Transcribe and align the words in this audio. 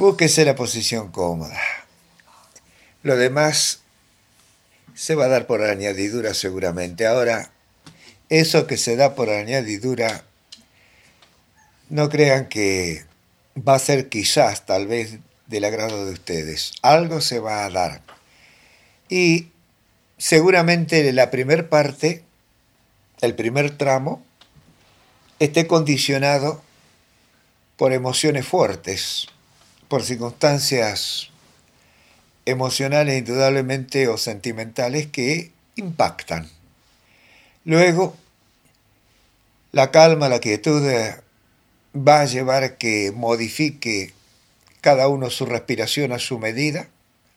Búsquese 0.00 0.46
la 0.46 0.54
posición 0.54 1.12
cómoda. 1.12 1.60
Lo 3.02 3.18
demás 3.18 3.80
se 4.94 5.14
va 5.14 5.26
a 5.26 5.28
dar 5.28 5.46
por 5.46 5.62
añadidura 5.62 6.32
seguramente. 6.32 7.06
Ahora, 7.06 7.52
eso 8.30 8.66
que 8.66 8.78
se 8.78 8.96
da 8.96 9.14
por 9.14 9.28
añadidura, 9.28 10.24
no 11.90 12.08
crean 12.08 12.48
que 12.48 13.04
va 13.54 13.74
a 13.74 13.78
ser 13.78 14.08
quizás, 14.08 14.64
tal 14.64 14.86
vez, 14.86 15.18
del 15.48 15.64
agrado 15.64 16.06
de 16.06 16.12
ustedes. 16.14 16.72
Algo 16.80 17.20
se 17.20 17.38
va 17.38 17.66
a 17.66 17.70
dar. 17.70 18.00
Y 19.10 19.48
seguramente 20.16 21.12
la 21.12 21.30
primera 21.30 21.68
parte, 21.68 22.24
el 23.20 23.34
primer 23.34 23.76
tramo, 23.76 24.24
esté 25.40 25.66
condicionado 25.66 26.62
por 27.76 27.92
emociones 27.92 28.46
fuertes, 28.46 29.28
por 29.90 30.04
circunstancias 30.04 31.30
emocionales 32.46 33.18
indudablemente 33.18 34.06
o 34.06 34.16
sentimentales 34.18 35.08
que 35.08 35.50
impactan. 35.74 36.48
Luego, 37.64 38.16
la 39.72 39.90
calma, 39.90 40.28
la 40.28 40.38
quietud 40.38 40.88
eh, 40.88 41.16
va 41.94 42.20
a 42.20 42.26
llevar 42.26 42.62
a 42.62 42.76
que 42.76 43.12
modifique 43.12 44.14
cada 44.80 45.08
uno 45.08 45.28
su 45.28 45.44
respiración 45.44 46.12
a 46.12 46.20
su 46.20 46.38
medida, 46.38 46.88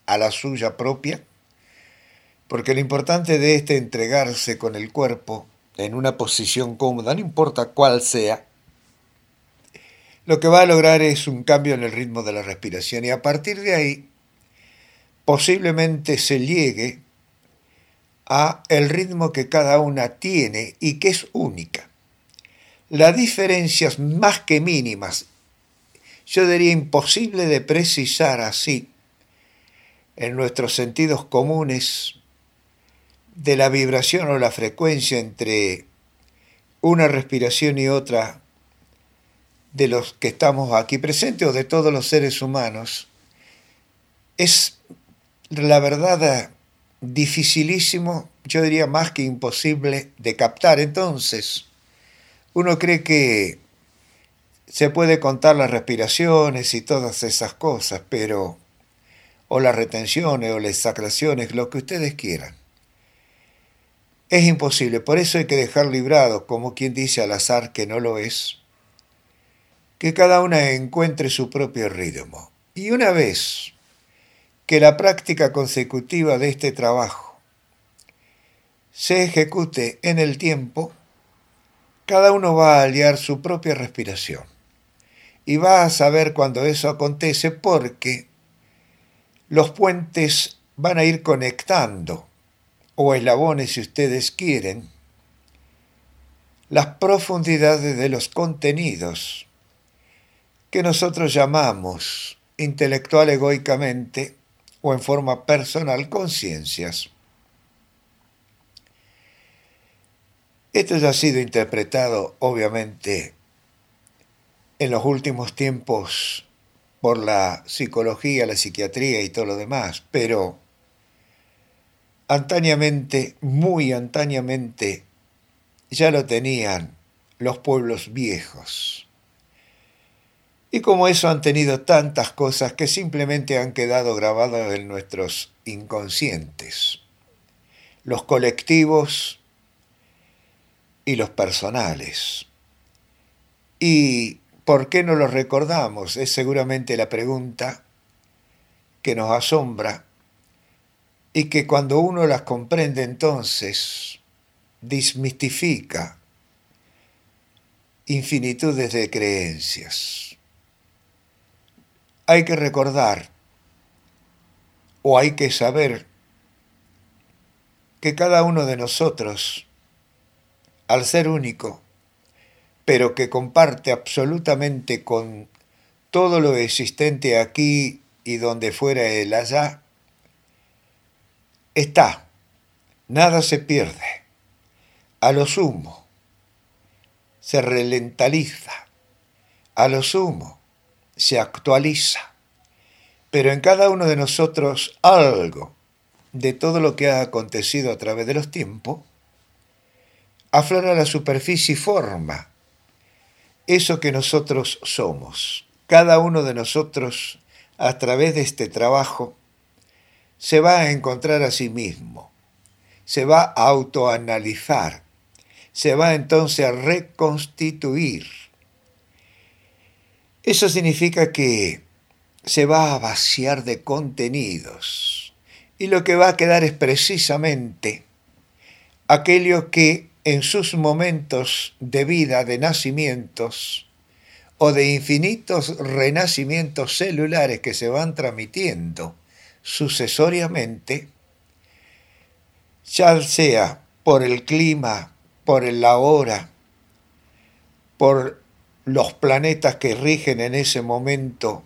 a 0.06 0.20
la 0.20 0.30
suya 0.30 0.78
propia, 0.78 1.24
porque 2.48 2.76
lo 2.76 2.82
importante 2.82 3.40
de 3.40 3.56
este 3.56 3.78
entregarse 3.78 4.60
con 4.60 4.76
el 4.76 4.92
cuerpo 4.92 5.48
en 5.78 5.96
una 5.96 6.18
posición 6.18 6.76
cómoda, 6.76 7.16
no 7.16 7.20
importa 7.20 7.66
cuál 7.70 8.04
sea, 8.04 8.46
lo 10.26 10.40
que 10.40 10.48
va 10.48 10.62
a 10.62 10.66
lograr 10.66 11.02
es 11.02 11.28
un 11.28 11.44
cambio 11.44 11.74
en 11.74 11.84
el 11.84 11.92
ritmo 11.92 12.24
de 12.24 12.34
la 12.34 12.42
respiración 12.42 13.04
y 13.06 13.10
a 13.10 13.22
partir 13.22 13.60
de 13.60 13.76
ahí 13.76 14.10
posiblemente 15.26 16.18
se 16.18 16.40
llegue 16.40 17.00
a 18.26 18.64
el 18.70 18.90
ritmo 18.90 19.34
que 19.34 19.50
cada 19.50 19.80
una 19.80 20.10
tiene 20.10 20.76
y 20.80 20.96
que 20.96 21.10
es 21.10 21.28
única. 21.34 21.90
Las 22.90 23.16
diferencias 23.16 24.00
más 24.00 24.40
que 24.42 24.62
mínimas, 24.62 25.26
yo 26.26 26.48
diría 26.48 26.72
imposible 26.72 27.46
de 27.48 27.60
precisar 27.60 28.40
así 28.40 28.88
en 30.16 30.36
nuestros 30.36 30.74
sentidos 30.74 31.26
comunes 31.26 32.16
de 33.36 33.58
la 33.58 33.70
vibración 33.70 34.30
o 34.30 34.38
la 34.38 34.52
frecuencia 34.52 35.20
entre 35.20 35.86
una 36.82 37.08
respiración 37.08 37.78
y 37.78 37.88
otra 37.88 38.43
de 39.74 39.88
los 39.88 40.14
que 40.14 40.30
estamos 40.30 40.74
aquí 40.74 40.98
presentes 40.98 41.48
o 41.48 41.54
de 41.54 41.64
todos 41.64 41.92
los 41.92 42.08
seres 42.08 42.42
humanos, 42.42 43.08
es 44.38 44.80
la 45.50 45.80
verdad 45.80 46.52
dificilísimo, 47.02 48.30
yo 48.46 48.62
diría 48.62 48.88
más 48.88 49.12
que 49.12 49.24
imposible 49.24 50.12
de 50.18 50.36
captar. 50.36 50.80
Entonces, 50.80 51.66
uno 52.54 52.80
cree 52.80 53.04
que 53.04 53.60
se 54.68 54.90
puede 54.90 55.20
contar 55.20 55.56
las 55.56 55.70
respiraciones 55.70 56.74
y 56.74 56.82
todas 56.82 57.24
esas 57.24 57.54
cosas, 57.54 58.02
pero 58.10 58.58
o 59.48 59.60
las 59.60 59.76
retenciones 59.76 60.52
o 60.52 60.60
las 60.60 60.78
sacraciones, 60.78 61.54
lo 61.54 61.70
que 61.70 61.80
ustedes 61.80 62.16
quieran. 62.16 62.56
Es 64.30 64.46
imposible, 64.46 65.00
por 65.00 65.20
eso 65.20 65.38
hay 65.38 65.46
que 65.46 65.56
dejar 65.56 65.88
librado, 65.88 66.48
como 66.48 66.74
quien 66.74 66.96
dice 66.96 67.22
al 67.22 67.32
azar 67.32 67.72
que 67.72 67.86
no 67.86 68.00
lo 68.00 68.18
es, 68.18 68.63
que 70.04 70.14
cada 70.14 70.42
una 70.42 70.72
encuentre 70.72 71.30
su 71.30 71.50
propio 71.50 71.88
ritmo. 71.88 72.52
Y 72.76 72.92
una 72.92 73.12
vez 73.12 73.72
que 74.66 74.82
la 74.82 74.98
práctica 74.98 75.54
consecutiva 75.54 76.38
de 76.38 76.50
este 76.50 76.74
trabajo 76.74 77.40
se 78.92 79.24
ejecute 79.24 80.00
en 80.02 80.20
el 80.20 80.38
tiempo, 80.38 80.92
cada 82.06 82.34
uno 82.34 82.54
va 82.54 82.82
a 82.82 82.84
aliar 82.84 83.18
su 83.18 83.42
propia 83.42 83.76
respiración 83.76 84.44
y 85.46 85.56
va 85.56 85.86
a 85.86 85.90
saber 85.90 86.34
cuando 86.34 86.66
eso 86.66 86.90
acontece 86.90 87.52
porque 87.52 88.28
los 89.48 89.72
puentes 89.72 90.58
van 90.76 90.98
a 90.98 91.06
ir 91.06 91.24
conectando, 91.24 92.28
o 92.96 93.16
eslabones 93.16 93.72
si 93.72 93.80
ustedes 93.80 94.32
quieren, 94.32 94.90
las 96.68 96.88
profundidades 96.98 97.96
de 97.96 98.10
los 98.10 98.28
contenidos 98.28 99.48
que 100.74 100.82
nosotros 100.82 101.32
llamamos 101.32 102.40
intelectual 102.58 103.30
egoicamente 103.30 104.34
o 104.82 104.92
en 104.94 105.02
forma 105.02 105.46
personal 105.46 106.10
conciencias. 106.10 107.12
Esto 110.74 110.98
ya 110.98 111.10
ha 111.10 111.14
sido 111.14 111.40
interpretado, 111.40 112.36
obviamente, 112.40 113.36
en 114.80 114.90
los 114.90 115.06
últimos 115.06 115.54
tiempos 115.56 116.48
por 117.02 117.20
la 117.20 117.64
psicología, 117.68 118.48
la 118.48 118.56
psiquiatría 118.56 119.22
y 119.22 119.30
todo 119.30 119.46
lo 119.46 119.58
demás, 119.58 120.04
pero 120.10 120.58
antañamente, 122.28 123.36
muy 123.42 123.94
antañamente, 123.94 125.04
ya 125.92 126.10
lo 126.10 126.26
tenían 126.26 126.96
los 127.38 127.60
pueblos 127.60 128.12
viejos. 128.12 129.08
Y 130.76 130.82
como 130.82 131.08
eso 131.08 131.30
han 131.30 131.42
tenido 131.42 131.82
tantas 131.82 132.32
cosas 132.32 132.74
que 132.74 132.88
simplemente 132.88 133.60
han 133.60 133.74
quedado 133.74 134.16
grabadas 134.16 134.74
en 134.74 134.88
nuestros 134.88 135.54
inconscientes, 135.66 137.02
los 138.04 138.24
colectivos 138.24 139.40
y 141.06 141.16
los 141.16 141.30
personales. 141.30 142.48
¿Y 143.80 144.40
por 144.66 144.90
qué 144.90 145.04
no 145.04 145.14
los 145.14 145.32
recordamos? 145.32 146.18
Es 146.18 146.32
seguramente 146.32 146.98
la 146.98 147.08
pregunta 147.08 147.84
que 149.04 149.14
nos 149.14 149.30
asombra 149.30 150.06
y 151.34 151.50
que 151.50 151.68
cuando 151.68 152.00
uno 152.00 152.26
las 152.26 152.42
comprende 152.42 153.04
entonces 153.04 154.22
dismistifica 154.82 156.18
infinitudes 158.08 158.92
de 158.92 159.12
creencias 159.12 160.33
hay 162.34 162.46
que 162.46 162.56
recordar 162.56 163.30
o 165.04 165.20
hay 165.20 165.36
que 165.36 165.52
saber 165.52 166.08
que 168.02 168.16
cada 168.16 168.44
uno 168.44 168.66
de 168.66 168.76
nosotros, 168.76 169.68
al 170.88 171.06
ser 171.06 171.28
único, 171.28 171.80
pero 172.86 173.14
que 173.14 173.30
comparte 173.30 173.92
absolutamente 173.92 175.04
con 175.04 175.48
todo 176.10 176.40
lo 176.40 176.56
existente 176.56 177.40
aquí 177.40 178.02
y 178.24 178.38
donde 178.38 178.72
fuera 178.72 179.04
el 179.08 179.34
allá, 179.34 179.84
está, 181.76 182.26
nada 183.08 183.44
se 183.44 183.60
pierde, 183.60 184.24
a 185.22 185.32
lo 185.32 185.46
sumo, 185.46 186.06
se 187.40 187.62
relentaliza, 187.62 188.74
a 189.76 189.88
lo 189.88 190.02
sumo, 190.02 190.63
se 191.16 191.40
actualiza. 191.40 192.34
Pero 193.30 193.52
en 193.52 193.62
cada 193.62 193.90
uno 193.90 194.06
de 194.06 194.16
nosotros 194.16 194.98
algo 195.02 195.74
de 196.32 196.54
todo 196.54 196.80
lo 196.80 196.96
que 196.96 197.10
ha 197.10 197.22
acontecido 197.22 197.92
a 197.92 197.98
través 197.98 198.28
de 198.28 198.34
los 198.34 198.52
tiempos 198.52 199.00
aflora 200.52 200.92
a 200.92 200.96
la 200.96 201.06
superficie 201.06 201.74
y 201.74 201.76
forma 201.76 202.50
eso 203.66 204.00
que 204.00 204.12
nosotros 204.12 204.80
somos. 204.84 205.66
Cada 205.88 206.20
uno 206.20 206.44
de 206.44 206.54
nosotros, 206.54 207.40
a 207.78 207.98
través 207.98 208.36
de 208.36 208.42
este 208.42 208.68
trabajo, 208.68 209.36
se 210.38 210.60
va 210.60 210.80
a 210.80 210.92
encontrar 210.92 211.42
a 211.44 211.52
sí 211.52 211.70
mismo, 211.70 212.32
se 213.06 213.26
va 213.26 213.42
a 213.42 213.68
autoanalizar, 213.68 215.04
se 215.72 215.96
va 215.96 216.14
entonces 216.14 216.66
a 216.66 216.72
reconstituir 216.72 218.28
eso 220.44 220.70
significa 220.70 221.32
que 221.32 221.82
se 222.46 222.66
va 222.66 222.94
a 222.94 223.00
vaciar 223.00 223.64
de 223.64 223.82
contenidos 223.82 225.34
y 225.78 225.88
lo 225.88 226.04
que 226.04 226.16
va 226.16 226.30
a 226.30 226.38
quedar 226.38 226.64
es 226.64 226.74
precisamente 226.74 228.04
aquello 229.08 229.72
que 229.72 230.10
en 230.26 230.44
sus 230.44 230.74
momentos 230.76 231.76
de 231.80 232.06
vida, 232.06 232.44
de 232.44 232.58
nacimientos 232.58 233.88
o 234.58 234.72
de 234.72 234.94
infinitos 234.94 235.78
renacimientos 235.78 236.98
celulares 236.98 237.60
que 237.60 237.74
se 237.74 237.90
van 237.90 238.16
transmitiendo 238.16 239.16
sucesoriamente, 239.62 241.08
ya 242.86 243.22
sea 243.22 243.82
por 244.04 244.24
el 244.24 244.44
clima, 244.44 245.14
por 245.46 245.64
la 245.64 245.98
hora, 245.98 246.50
por 247.98 248.43
los 248.86 249.14
planetas 249.14 249.78
que 249.78 249.96
rigen 249.96 250.40
en 250.40 250.56
ese 250.56 250.82
momento 250.82 251.64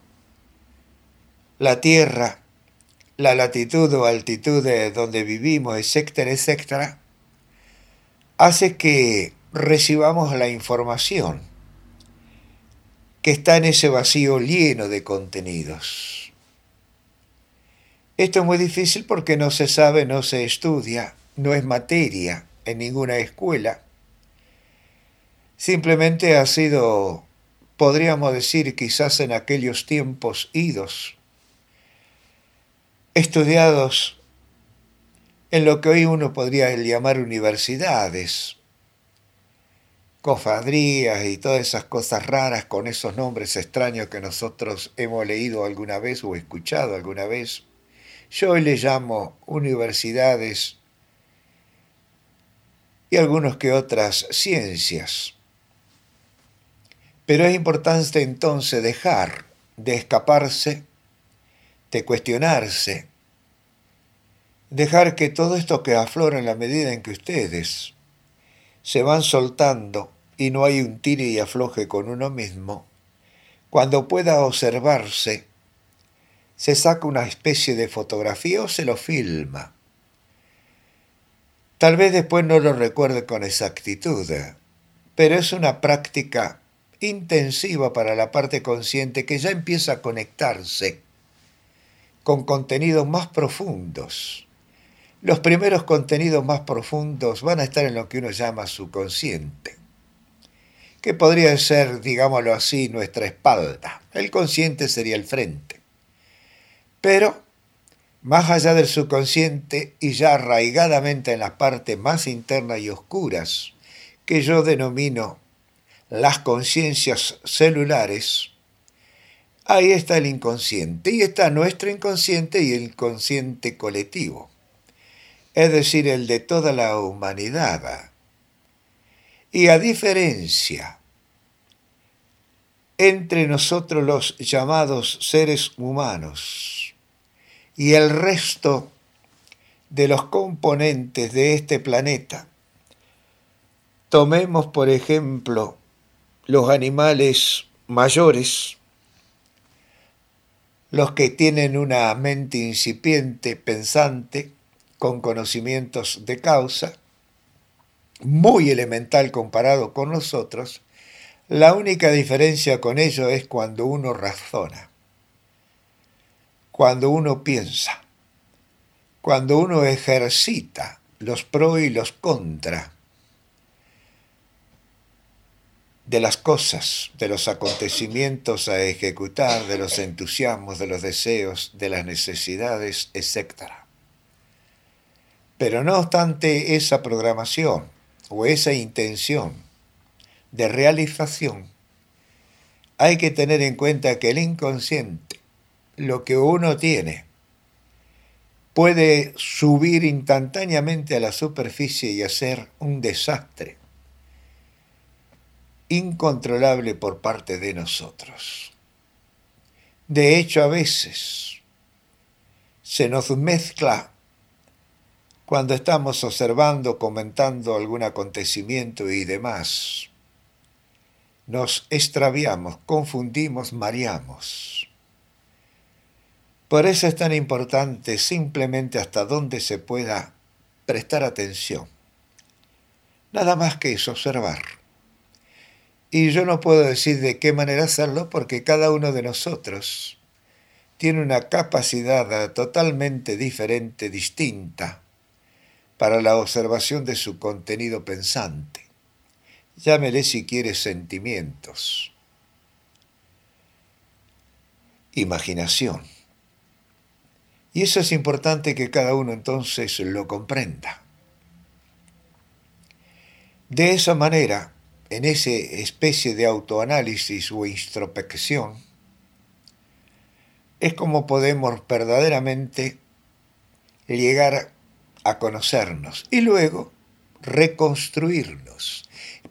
la 1.60 1.81
tierra, 1.81 2.40
la 3.18 3.34
latitud 3.34 3.92
o 3.94 4.06
altitud 4.06 4.64
de 4.64 4.92
donde 4.92 5.24
vivimos, 5.24 5.78
etcétera, 5.78 6.31
etcétera, 6.31 7.00
hace 8.38 8.78
que 8.78 9.34
recibamos 9.54 10.34
la 10.36 10.50
información 10.50 11.42
que 13.24 13.31
está 13.31 13.58
en 13.58 13.66
ese 13.66 13.90
vacío 13.90 14.40
lleno 14.40 14.88
de 14.88 15.04
contenidos. 15.04 16.31
Esto 18.18 18.40
es 18.40 18.46
muy 18.46 18.58
difícil 18.58 19.06
porque 19.06 19.38
no 19.38 19.52
se 19.52 19.68
sabe, 19.68 20.06
no 20.06 20.24
se 20.24 20.44
estudia, 20.44 21.16
no 21.36 21.54
es 21.54 21.64
materia 21.64 22.46
en 22.66 22.78
ninguna 22.80 23.18
escuela. 23.18 23.81
Simplemente 25.57 26.38
ha 26.38 26.45
sido, 26.45 27.25
podríamos 27.77 28.31
decir, 28.31 28.75
quizás 28.75 29.19
en 29.19 29.31
aquellos 29.31 29.88
tiempos 29.88 30.51
idos, 30.54 31.18
estudiados 33.15 34.21
en 35.50 35.65
lo 35.65 35.81
que 35.81 35.89
hoy 35.89 36.06
uno 36.06 36.31
podría 36.33 36.75
llamar 36.75 37.19
universidades, 37.19 38.57
cofadrías 40.21 41.25
y 41.25 41.38
todas 41.39 41.62
esas 41.62 41.86
cosas 41.86 42.27
raras 42.27 42.65
con 42.65 42.86
esos 42.86 43.15
nombres 43.15 43.56
extraños 43.56 44.09
que 44.09 44.21
nosotros 44.21 44.94
hemos 44.95 45.25
leído 45.25 45.65
alguna 45.65 45.98
vez 45.98 46.24
o 46.24 46.36
escuchado 46.36 46.95
alguna 46.95 47.25
vez. 47.25 47.63
Yo 48.30 48.51
hoy 48.51 48.62
le 48.62 48.75
llamo 48.75 49.38
universidades 49.48 50.77
y 53.09 53.18
algunos 53.18 53.57
que 53.57 53.71
otras 53.71 54.27
ciencias. 54.30 55.37
Pero 57.27 57.44
es 57.45 57.53
importante 57.53 58.21
entonces 58.21 58.81
dejar 58.81 59.47
de 59.75 59.95
escaparse, 59.95 60.83
de 61.91 62.06
cuestionarse, 62.06 63.07
dejar 64.69 65.15
que 65.15 65.27
todo 65.27 65.57
esto 65.57 65.83
que 65.83 65.94
aflora 65.94 66.39
en 66.39 66.45
la 66.45 66.56
medida 66.56 66.94
en 66.94 67.01
que 67.01 67.12
ustedes 67.12 67.94
se 68.81 69.03
van 69.03 69.24
soltando 69.24 70.09
y 70.38 70.51
no 70.51 70.63
hay 70.63 70.79
un 70.79 71.00
tire 71.00 71.25
y 71.25 71.39
afloje 71.39 71.89
con 71.89 72.07
uno 72.07 72.29
mismo, 72.29 72.85
cuando 73.69 74.07
pueda 74.07 74.39
observarse, 74.39 75.47
se 76.56 76.75
saca 76.75 77.07
una 77.07 77.27
especie 77.27 77.75
de 77.75 77.89
fotografía 77.89 78.63
o 78.63 78.69
se 78.69 78.85
lo 78.85 78.95
filma. 78.95 79.73
Tal 81.77 81.97
vez 81.97 82.13
después 82.13 82.45
no 82.45 82.59
lo 82.59 82.71
recuerde 82.71 83.25
con 83.25 83.44
exactitud, 83.44 84.31
pero 85.15 85.35
es 85.35 85.51
una 85.51 85.81
práctica 85.81 86.62
intensiva 86.99 87.94
para 87.94 88.15
la 88.15 88.31
parte 88.31 88.61
consciente 88.61 89.25
que 89.25 89.39
ya 89.39 89.51
empieza 89.51 89.94
a 89.94 90.01
conectarse 90.01 91.01
con 92.23 92.44
contenidos 92.44 93.07
más 93.07 93.27
profundos. 93.27 94.47
Los 95.21 95.39
primeros 95.39 95.83
contenidos 95.83 96.45
más 96.45 96.61
profundos 96.61 97.41
van 97.41 97.59
a 97.59 97.63
estar 97.63 97.85
en 97.85 97.95
lo 97.95 98.09
que 98.09 98.19
uno 98.19 98.31
llama 98.31 98.67
subconsciente 98.67 99.77
que 101.07 101.13
podría 101.13 101.57
ser, 101.57 102.01
digámoslo 102.01 102.53
así, 102.53 102.89
nuestra 102.89 103.25
espalda. 103.25 104.01
El 104.11 104.29
consciente 104.29 104.89
sería 104.89 105.15
el 105.15 105.23
frente. 105.23 105.79
Pero, 106.99 107.41
más 108.21 108.49
allá 108.49 108.73
del 108.73 108.88
subconsciente 108.88 109.95
y 110.01 110.11
ya 110.11 110.33
arraigadamente 110.33 111.31
en 111.31 111.39
las 111.39 111.51
partes 111.51 111.97
más 111.97 112.27
internas 112.27 112.79
y 112.79 112.89
oscuras, 112.89 113.73
que 114.25 114.41
yo 114.41 114.63
denomino 114.63 115.39
las 116.09 116.39
conciencias 116.39 117.39
celulares, 117.44 118.51
ahí 119.65 119.92
está 119.92 120.18
el 120.18 120.25
inconsciente, 120.25 121.12
y 121.12 121.21
está 121.21 121.50
nuestro 121.50 121.89
inconsciente 121.89 122.63
y 122.63 122.74
el 122.74 122.83
inconsciente 122.83 123.77
colectivo, 123.77 124.50
es 125.54 125.71
decir, 125.71 126.07
el 126.07 126.27
de 126.27 126.39
toda 126.39 126.71
la 126.71 126.98
humanidad. 127.00 128.12
Y 129.51 129.68
a 129.68 129.80
diferencia 129.80 131.00
entre 132.98 133.48
nosotros 133.48 134.04
los 134.04 134.38
llamados 134.38 135.19
seres 135.21 135.71
humanos 135.77 136.95
y 137.75 137.94
el 137.94 138.09
resto 138.09 138.92
de 139.89 140.07
los 140.07 140.25
componentes 140.25 141.31
de 141.31 141.54
este 141.54 141.80
planeta. 141.80 142.48
Tomemos, 144.09 144.68
por 144.68 144.89
ejemplo, 144.89 145.76
los 146.47 146.69
animales 146.69 147.65
mayores, 147.88 148.77
los 150.91 151.11
que 151.11 151.29
tienen 151.29 151.77
una 151.77 152.15
mente 152.15 152.57
incipiente, 152.57 153.57
pensante, 153.57 154.51
con 154.97 155.19
conocimientos 155.19 156.25
de 156.25 156.39
causa, 156.39 156.94
muy 158.21 158.69
elemental 158.69 159.31
comparado 159.31 159.94
con 159.94 160.09
nosotros, 160.09 160.81
la 161.49 161.73
única 161.73 162.11
diferencia 162.11 162.79
con 162.79 162.97
ello 162.97 163.27
es 163.27 163.45
cuando 163.45 163.85
uno 163.85 164.13
razona, 164.13 164.89
cuando 166.71 167.09
uno 167.09 167.44
piensa, 167.44 168.01
cuando 169.21 169.57
uno 169.57 169.83
ejercita 169.83 171.01
los 171.19 171.44
pros 171.44 171.81
y 171.81 171.89
los 171.89 172.13
contra 172.13 172.94
de 176.07 176.21
las 176.21 176.38
cosas, 176.38 177.12
de 177.18 177.27
los 177.27 177.50
acontecimientos 177.50 178.69
a 178.69 178.81
ejecutar, 178.81 179.68
de 179.68 179.77
los 179.77 180.00
entusiasmos, 180.00 180.80
de 180.80 180.88
los 180.88 181.01
deseos, 181.01 181.74
de 181.75 181.89
las 181.89 182.06
necesidades, 182.06 183.12
etc. 183.13 183.65
Pero 185.57 185.83
no 185.83 185.98
obstante 185.98 186.75
esa 186.75 187.04
programación 187.04 187.89
o 188.30 188.45
esa 188.45 188.71
intención, 188.71 189.68
de 190.54 190.69
realización, 190.69 191.68
hay 192.98 193.18
que 193.18 193.30
tener 193.30 193.62
en 193.62 193.75
cuenta 193.75 194.18
que 194.18 194.30
el 194.30 194.38
inconsciente, 194.38 195.42
lo 195.98 196.24
que 196.24 196.38
uno 196.38 196.77
tiene, 196.77 197.25
puede 198.74 199.33
subir 199.36 200.06
instantáneamente 200.06 201.18
a 201.18 201.19
la 201.19 201.33
superficie 201.33 202.12
y 202.12 202.24
hacer 202.24 202.69
un 202.80 203.01
desastre 203.01 203.77
incontrolable 205.89 206.95
por 206.95 207.19
parte 207.19 207.57
de 207.57 207.74
nosotros. 207.74 208.74
De 210.07 210.38
hecho, 210.38 210.63
a 210.63 210.68
veces 210.68 211.62
se 212.81 213.09
nos 213.09 213.31
mezcla 213.31 214.11
cuando 215.45 215.73
estamos 215.73 216.23
observando, 216.23 216.97
comentando 216.97 217.76
algún 217.76 218.04
acontecimiento 218.04 219.09
y 219.09 219.23
demás 219.23 220.09
nos 221.47 221.88
extraviamos, 221.90 222.78
confundimos, 222.85 223.71
mareamos. 223.71 224.90
Por 226.68 226.85
eso 226.85 227.07
es 227.07 227.16
tan 227.16 227.33
importante 227.33 228.18
simplemente 228.18 229.00
hasta 229.00 229.23
donde 229.23 229.61
se 229.61 229.80
pueda 229.80 230.33
prestar 230.85 231.23
atención. 231.23 231.88
Nada 233.31 233.56
más 233.56 233.78
que 233.78 233.94
eso, 233.94 234.11
observar. 234.11 234.59
Y 236.09 236.31
yo 236.31 236.45
no 236.45 236.59
puedo 236.59 236.83
decir 236.83 237.19
de 237.19 237.37
qué 237.37 237.52
manera 237.52 237.83
hacerlo 237.83 238.30
porque 238.30 238.64
cada 238.64 238.92
uno 238.92 239.11
de 239.11 239.23
nosotros 239.23 240.18
tiene 240.97 241.21
una 241.21 241.49
capacidad 241.49 242.54
totalmente 242.54 243.37
diferente, 243.37 244.09
distinta, 244.09 245.02
para 245.97 246.21
la 246.21 246.37
observación 246.37 247.06
de 247.06 247.16
su 247.16 247.40
contenido 247.40 248.06
pensante. 248.06 248.85
Llámele 249.76 250.23
si 250.23 250.45
quiere 250.45 250.73
sentimientos. 250.76 252.14
Imaginación. 255.14 256.04
Y 257.73 257.83
eso 257.83 257.99
es 257.99 258.11
importante 258.11 258.73
que 258.73 258.90
cada 258.90 259.14
uno 259.14 259.33
entonces 259.33 259.99
lo 259.99 260.28
comprenda. 260.28 261.04
De 263.69 263.94
esa 263.94 264.16
manera, 264.16 264.73
en 265.09 265.26
esa 265.26 265.52
especie 265.52 266.35
de 266.35 266.45
autoanálisis 266.45 267.52
o 267.52 267.66
introspección, 267.66 268.76
es 270.80 270.94
como 270.94 271.26
podemos 271.26 271.81
verdaderamente 271.87 272.97
llegar 274.07 274.71
a 275.23 275.40
conocernos 275.40 276.26
y 276.30 276.42
luego 276.42 276.92
reconstruirnos 277.42 279.07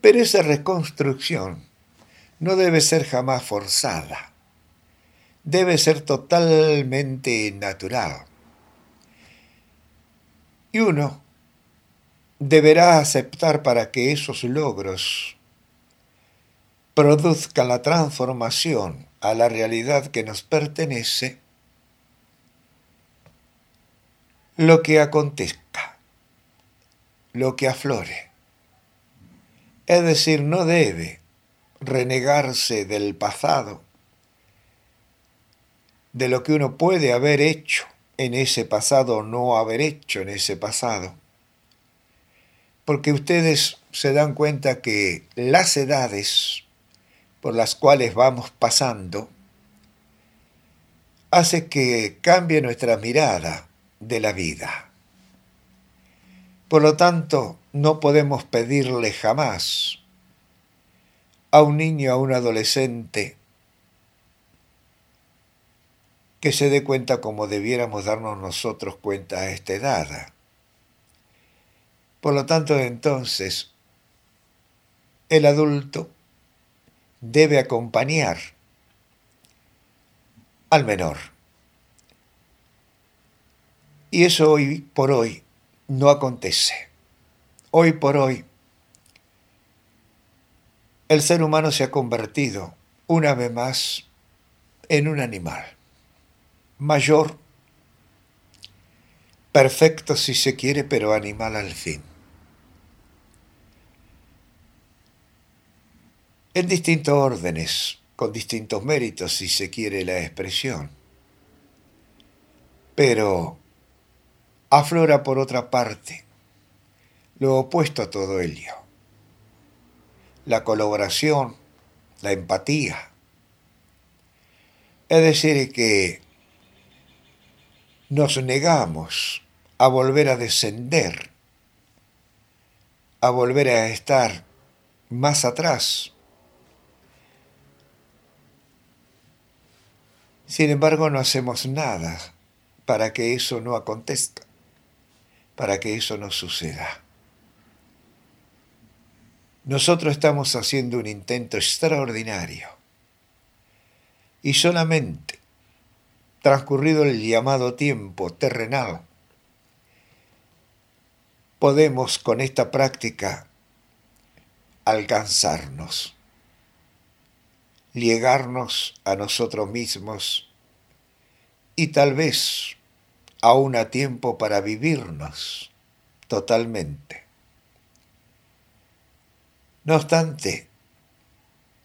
pero 0.07 0.21
esa 0.21 0.43
reconstrucción 0.43 1.65
no 2.39 2.55
debe 2.55 2.81
ser 2.81 3.05
jamás 3.05 3.43
forzada, 3.43 4.33
debe 5.43 5.79
ser 5.79 6.01
totalmente 6.01 7.51
natural. 7.51 8.25
Y 10.71 10.79
uno 10.79 11.23
deberá 12.39 12.99
aceptar 12.99 13.65
para 13.65 13.91
que 13.91 14.13
esos 14.13 14.45
logros 14.45 15.36
produzcan 16.97 17.69
la 17.69 17.83
transformación 17.83 19.07
a 19.21 19.35
la 19.35 19.51
realidad 19.51 20.07
que 20.07 20.25
nos 20.25 20.41
pertenece, 20.43 21.37
lo 24.57 24.83
que 24.83 24.99
acontezca, 24.99 25.99
lo 27.35 27.55
que 27.55 27.69
aflore. 27.69 28.31
Es 29.87 30.05
decir, 30.05 30.41
no 30.41 30.65
debe 30.65 31.21
renegarse 31.81 32.87
del 32.87 33.15
pasado, 33.15 33.83
de 36.15 36.31
lo 36.31 36.43
que 36.43 36.55
uno 36.55 36.79
puede 36.79 37.13
haber 37.13 37.43
hecho 37.43 37.85
en 38.17 38.33
ese 38.33 38.65
pasado 38.65 39.19
o 39.19 39.23
no 39.23 39.59
haber 39.59 39.83
hecho 39.83 40.23
en 40.23 40.31
ese 40.31 40.57
pasado. 40.57 41.15
Porque 42.87 43.13
ustedes 43.13 43.77
se 43.93 44.15
dan 44.15 44.33
cuenta 44.33 44.81
que 44.81 45.27
las 45.35 45.77
edades 45.77 46.63
por 47.47 47.55
las 47.55 47.77
cuales 47.77 48.13
vamos 48.13 48.51
pasando 48.51 49.29
hace 51.31 51.69
que 51.69 52.19
cambie 52.21 52.61
nuestra 52.61 52.97
mirada 52.97 53.69
de 54.01 54.19
la 54.19 54.33
vida. 54.33 54.91
Por 56.67 56.83
lo 56.83 56.97
tanto, 56.97 57.57
no 57.73 58.01
podemos 58.01 58.43
pedirle 58.43 59.13
jamás 59.13 60.01
a 61.53 61.63
un 61.63 61.77
niño, 61.77 62.11
a 62.11 62.17
un 62.17 62.33
adolescente, 62.33 63.37
que 66.41 66.51
se 66.51 66.69
dé 66.69 66.83
cuenta 66.83 67.21
como 67.21 67.47
debiéramos 67.47 68.07
darnos 68.07 68.37
nosotros 68.39 68.97
cuenta 68.97 69.39
a 69.39 69.51
esta 69.51 69.73
edad. 69.73 70.33
Por 72.21 72.35
lo 72.35 72.45
tanto, 72.45 72.77
entonces, 72.77 73.71
el 75.29 75.47
adulto 75.47 76.11
debe 77.33 77.59
acompañar 77.59 78.39
al 80.71 80.85
menor. 80.85 81.17
Y 84.11 84.25
eso 84.25 84.51
hoy 84.51 84.81
por 84.95 85.11
hoy 85.11 85.43
no 85.89 86.09
acontece. 86.09 86.89
Hoy 87.71 87.93
por 87.93 88.17
hoy 88.17 88.45
el 91.09 91.23
ser 91.23 91.43
humano 91.43 91.71
se 91.71 91.85
ha 91.85 91.91
convertido 91.91 92.75
una 93.07 93.35
vez 93.35 93.53
más 93.53 94.05
en 94.89 95.09
un 95.09 95.21
animal, 95.21 95.65
mayor, 96.79 97.39
perfecto 99.53 100.17
si 100.17 100.35
se 100.35 100.57
quiere, 100.57 100.85
pero 100.85 101.13
animal 101.13 101.57
al 101.57 101.73
fin. 101.73 102.03
En 106.57 106.69
distintos 106.69 107.13
órdenes, 107.13 107.99
con 108.17 108.33
distintos 108.33 108.83
méritos 108.83 109.37
si 109.37 109.47
se 109.47 109.69
quiere 109.69 110.07
la 110.07 110.21
expresión. 110.21 110.89
Pero 112.95 113.59
aflora 114.71 115.23
por 115.23 115.39
otra 115.39 115.69
parte 115.69 116.25
lo 117.39 117.57
opuesto 117.57 118.01
a 118.01 118.09
todo 118.09 118.41
ello 118.41 118.73
la 120.47 120.65
colaboración, 120.65 121.57
la 122.23 122.33
empatía. 122.33 123.11
Es 125.11 125.21
decir, 125.21 125.71
que 125.73 126.23
nos 128.09 128.43
negamos 128.43 129.43
a 129.77 129.89
volver 129.89 130.31
a 130.31 130.39
descender, 130.39 131.33
a 133.21 133.29
volver 133.29 133.69
a 133.69 133.89
estar 133.89 134.45
más 135.11 135.45
atrás. 135.45 136.15
Sin 140.47 140.71
embargo, 140.71 141.11
no 141.11 141.19
hacemos 141.19 141.67
nada 141.67 142.19
para 142.85 143.13
que 143.13 143.35
eso 143.35 143.61
no 143.61 143.75
acontezca, 143.77 144.43
para 145.57 145.81
que 145.81 145.97
eso 145.97 146.17
no 146.17 146.31
suceda. 146.31 147.03
Nosotros 149.65 150.13
estamos 150.13 150.55
haciendo 150.55 150.99
un 150.99 151.07
intento 151.07 151.57
extraordinario. 151.57 152.69
Y 154.43 154.55
solamente, 154.55 155.41
transcurrido 156.43 157.03
el 157.03 157.21
llamado 157.21 157.75
tiempo 157.75 158.33
terrenal, 158.33 159.03
podemos 161.59 162.21
con 162.21 162.41
esta 162.41 162.71
práctica 162.71 163.49
alcanzarnos, 164.85 166.16
llegarnos 167.97 168.95
a 169.05 169.17
nosotros 169.17 169.71
mismos 169.71 170.49
y 171.77 171.89
tal 171.89 172.15
vez 172.15 172.77
aún 173.41 173.75
a 173.75 173.91
tiempo 173.91 174.39
para 174.39 174.61
vivirnos 174.61 175.71
totalmente. 176.29 177.25
No 179.85 179.97
obstante, 179.97 180.69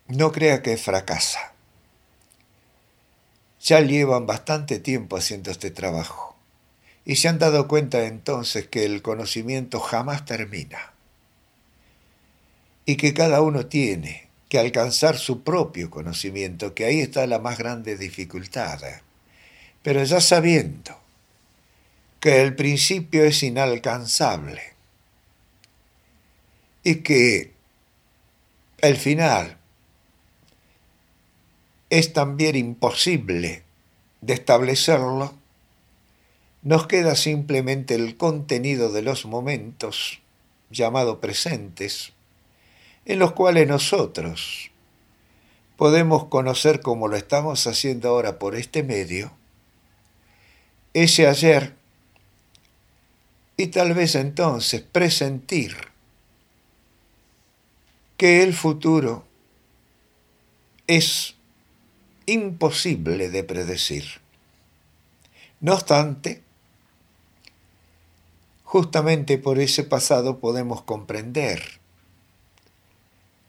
no 0.08 0.32
crea 0.32 0.62
que 0.62 0.75
fracasa. 0.77 1.53
Ya 3.62 3.80
llevan 3.80 4.25
bastante 4.25 4.80
tiempo 4.80 5.18
haciendo 5.18 5.51
este 5.51 5.72
trabajo 5.72 6.36
y 7.06 7.15
se 7.18 7.30
han 7.30 7.39
dado 7.39 7.68
cuenta 7.68 8.06
entonces 8.06 8.68
que 8.68 8.86
el 8.86 9.01
conocimiento 9.01 9.80
jamás 9.80 10.25
termina 10.25 10.94
y 12.86 12.98
que 12.98 13.13
cada 13.13 13.41
uno 13.41 13.68
tiene 13.68 14.31
que 14.51 14.60
alcanzar 14.60 15.17
su 15.17 15.43
propio 15.43 15.89
conocimiento, 15.89 16.75
que 16.75 16.84
ahí 16.84 17.00
está 17.00 17.25
la 17.25 17.39
más 17.39 17.58
grande 17.58 17.96
dificultad. 17.96 18.81
Pero 19.81 20.03
ya 20.03 20.20
sabiendo 20.20 21.00
que 22.20 22.41
el 22.41 22.53
principio 22.58 23.24
es 23.24 23.43
inalcanzable 23.43 24.62
y 26.84 26.96
que 26.96 27.53
el 28.79 28.98
final 28.98 29.58
es 31.89 32.12
también 32.12 32.58
imposible 32.58 33.63
de 34.20 34.34
establecerlo, 34.34 35.34
nos 36.62 36.88
queda 36.88 37.15
simplemente 37.15 37.96
el 37.96 38.17
contenido 38.17 38.91
de 38.91 39.01
los 39.01 39.25
momentos, 39.25 40.20
llamado 40.70 41.22
presentes, 41.22 42.12
en 43.05 43.20
los 43.20 43.34
cuales 43.34 43.67
nosotros 43.67 44.72
podemos 45.77 46.25
conocer 46.25 46.81
como 46.81 47.08
lo 47.08 47.17
estamos 47.17 47.65
haciendo 47.65 48.10
ahora 48.10 48.38
por 48.38 48.55
este 48.55 48.84
medio, 48.84 49.31
ese 50.93 51.27
ayer, 51.27 51.75
y 53.58 53.67
tal 53.67 53.93
vez 53.93 54.15
entonces 54.15 54.81
presentir 54.81 55.75
que 58.17 58.43
el 58.43 58.53
futuro 58.53 59.25
es 60.88 61.36
imposible 62.27 63.29
de 63.29 63.43
predecir. 63.43 64.05
No 65.60 65.74
obstante, 65.74 66.41
justamente 68.63 69.38
por 69.38 69.60
ese 69.60 69.84
pasado 69.84 70.39
podemos 70.39 70.84
comprender 70.84 71.81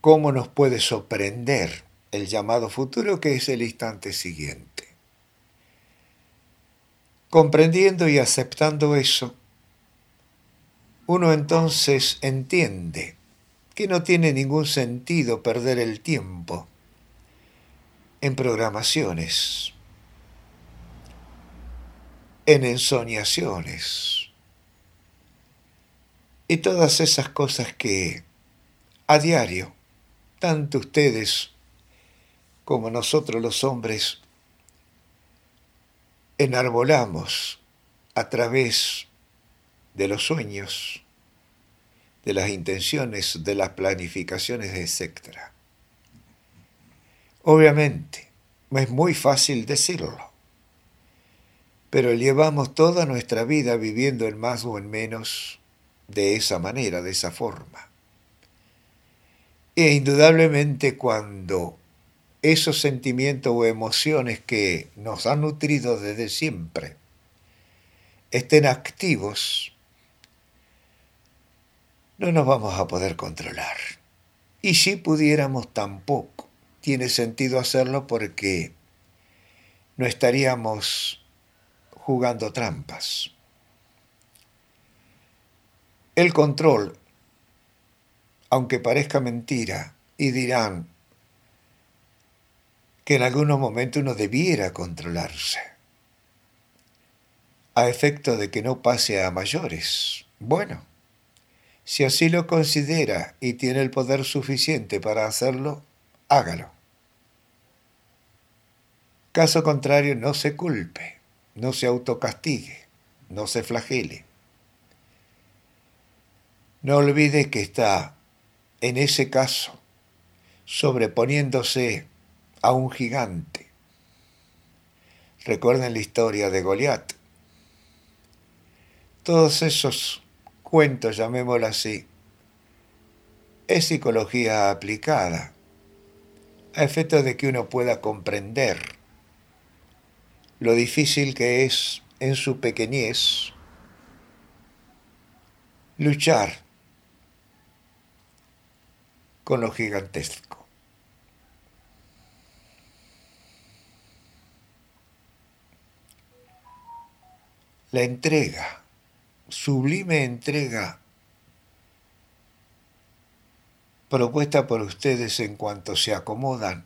cómo 0.02 0.32
nos 0.32 0.48
puede 0.48 0.80
sorprender 0.80 1.84
el 2.10 2.26
llamado 2.26 2.68
futuro 2.68 3.20
que 3.20 3.36
es 3.36 3.48
el 3.48 3.62
instante 3.62 4.12
siguiente. 4.12 4.88
Comprendiendo 7.30 8.08
y 8.08 8.18
aceptando 8.18 8.96
eso, 8.96 9.36
uno 11.06 11.32
entonces 11.32 12.18
entiende 12.20 13.14
que 13.76 13.86
no 13.86 14.02
tiene 14.02 14.32
ningún 14.32 14.66
sentido 14.66 15.42
perder 15.44 15.78
el 15.78 16.00
tiempo 16.00 16.66
en 18.20 18.34
programaciones, 18.34 19.72
en 22.46 22.64
ensoñaciones 22.64 24.30
y 26.48 26.56
todas 26.56 26.98
esas 26.98 27.28
cosas 27.28 27.72
que 27.72 28.24
a 29.06 29.20
diario, 29.20 29.72
tanto 30.42 30.78
ustedes 30.78 31.52
como 32.64 32.90
nosotros 32.90 33.40
los 33.40 33.62
hombres, 33.62 34.18
enarbolamos 36.36 37.60
a 38.16 38.28
través 38.28 39.06
de 39.94 40.08
los 40.08 40.26
sueños, 40.26 41.04
de 42.24 42.34
las 42.34 42.48
intenciones, 42.48 43.44
de 43.44 43.54
las 43.54 43.68
planificaciones, 43.68 44.74
etc. 44.74 45.38
Obviamente, 47.44 48.28
es 48.72 48.90
muy 48.90 49.14
fácil 49.14 49.64
decirlo, 49.64 50.32
pero 51.88 52.14
llevamos 52.14 52.74
toda 52.74 53.06
nuestra 53.06 53.44
vida 53.44 53.76
viviendo 53.76 54.26
en 54.26 54.40
más 54.40 54.64
o 54.64 54.76
en 54.76 54.90
menos 54.90 55.60
de 56.08 56.34
esa 56.34 56.58
manera, 56.58 57.00
de 57.00 57.12
esa 57.12 57.30
forma. 57.30 57.91
E 59.74 59.92
indudablemente 59.92 60.96
cuando 60.96 61.78
esos 62.42 62.80
sentimientos 62.80 63.52
o 63.54 63.64
emociones 63.64 64.40
que 64.40 64.90
nos 64.96 65.26
han 65.26 65.40
nutrido 65.40 65.98
desde 65.98 66.28
siempre 66.28 66.96
estén 68.30 68.66
activos, 68.66 69.72
no 72.18 72.32
nos 72.32 72.46
vamos 72.46 72.78
a 72.78 72.86
poder 72.86 73.16
controlar. 73.16 73.76
Y 74.60 74.74
si 74.74 74.96
pudiéramos 74.96 75.72
tampoco, 75.72 76.48
tiene 76.80 77.08
sentido 77.08 77.58
hacerlo 77.58 78.06
porque 78.06 78.72
no 79.96 80.06
estaríamos 80.06 81.24
jugando 81.90 82.52
trampas. 82.52 83.30
El 86.14 86.32
control, 86.32 86.98
aunque 88.52 88.80
parezca 88.80 89.18
mentira, 89.18 89.94
y 90.18 90.30
dirán 90.30 90.86
que 93.06 93.14
en 93.14 93.22
algunos 93.22 93.58
momentos 93.58 94.02
uno 94.02 94.14
debiera 94.14 94.74
controlarse, 94.74 95.58
a 97.74 97.88
efecto 97.88 98.36
de 98.36 98.50
que 98.50 98.60
no 98.60 98.82
pase 98.82 99.24
a 99.24 99.30
mayores. 99.30 100.26
Bueno, 100.38 100.84
si 101.84 102.04
así 102.04 102.28
lo 102.28 102.46
considera 102.46 103.36
y 103.40 103.54
tiene 103.54 103.80
el 103.80 103.90
poder 103.90 104.22
suficiente 104.22 105.00
para 105.00 105.24
hacerlo, 105.24 105.82
hágalo. 106.28 106.70
Caso 109.32 109.62
contrario, 109.62 110.14
no 110.14 110.34
se 110.34 110.56
culpe, 110.56 111.16
no 111.54 111.72
se 111.72 111.86
autocastigue, 111.86 112.84
no 113.30 113.46
se 113.46 113.62
flagele. 113.62 114.26
No 116.82 116.98
olvide 116.98 117.48
que 117.48 117.62
está, 117.62 118.14
en 118.82 118.96
ese 118.96 119.30
caso, 119.30 119.78
sobreponiéndose 120.64 122.06
a 122.62 122.72
un 122.72 122.90
gigante. 122.90 123.70
Recuerden 125.44 125.92
la 125.92 126.00
historia 126.00 126.50
de 126.50 126.62
Goliat. 126.62 127.12
Todos 129.22 129.62
esos 129.62 130.24
cuentos, 130.64 131.16
llamémoslo 131.16 131.68
así, 131.68 132.06
es 133.68 133.86
psicología 133.86 134.70
aplicada, 134.70 135.52
a 136.74 136.82
efecto 136.82 137.22
de 137.22 137.36
que 137.36 137.46
uno 137.46 137.68
pueda 137.68 138.00
comprender 138.00 138.80
lo 140.58 140.74
difícil 140.74 141.34
que 141.34 141.64
es 141.64 142.02
en 142.18 142.34
su 142.34 142.58
pequeñez 142.58 143.52
luchar 145.98 146.71
con 149.44 149.60
lo 149.60 149.70
gigantesco. 149.70 150.66
La 157.90 158.02
entrega, 158.02 158.82
sublime 159.48 160.24
entrega 160.24 160.98
propuesta 164.08 164.66
por 164.66 164.80
ustedes 164.82 165.40
en 165.40 165.56
cuanto 165.56 165.96
se 165.96 166.14
acomodan 166.14 166.84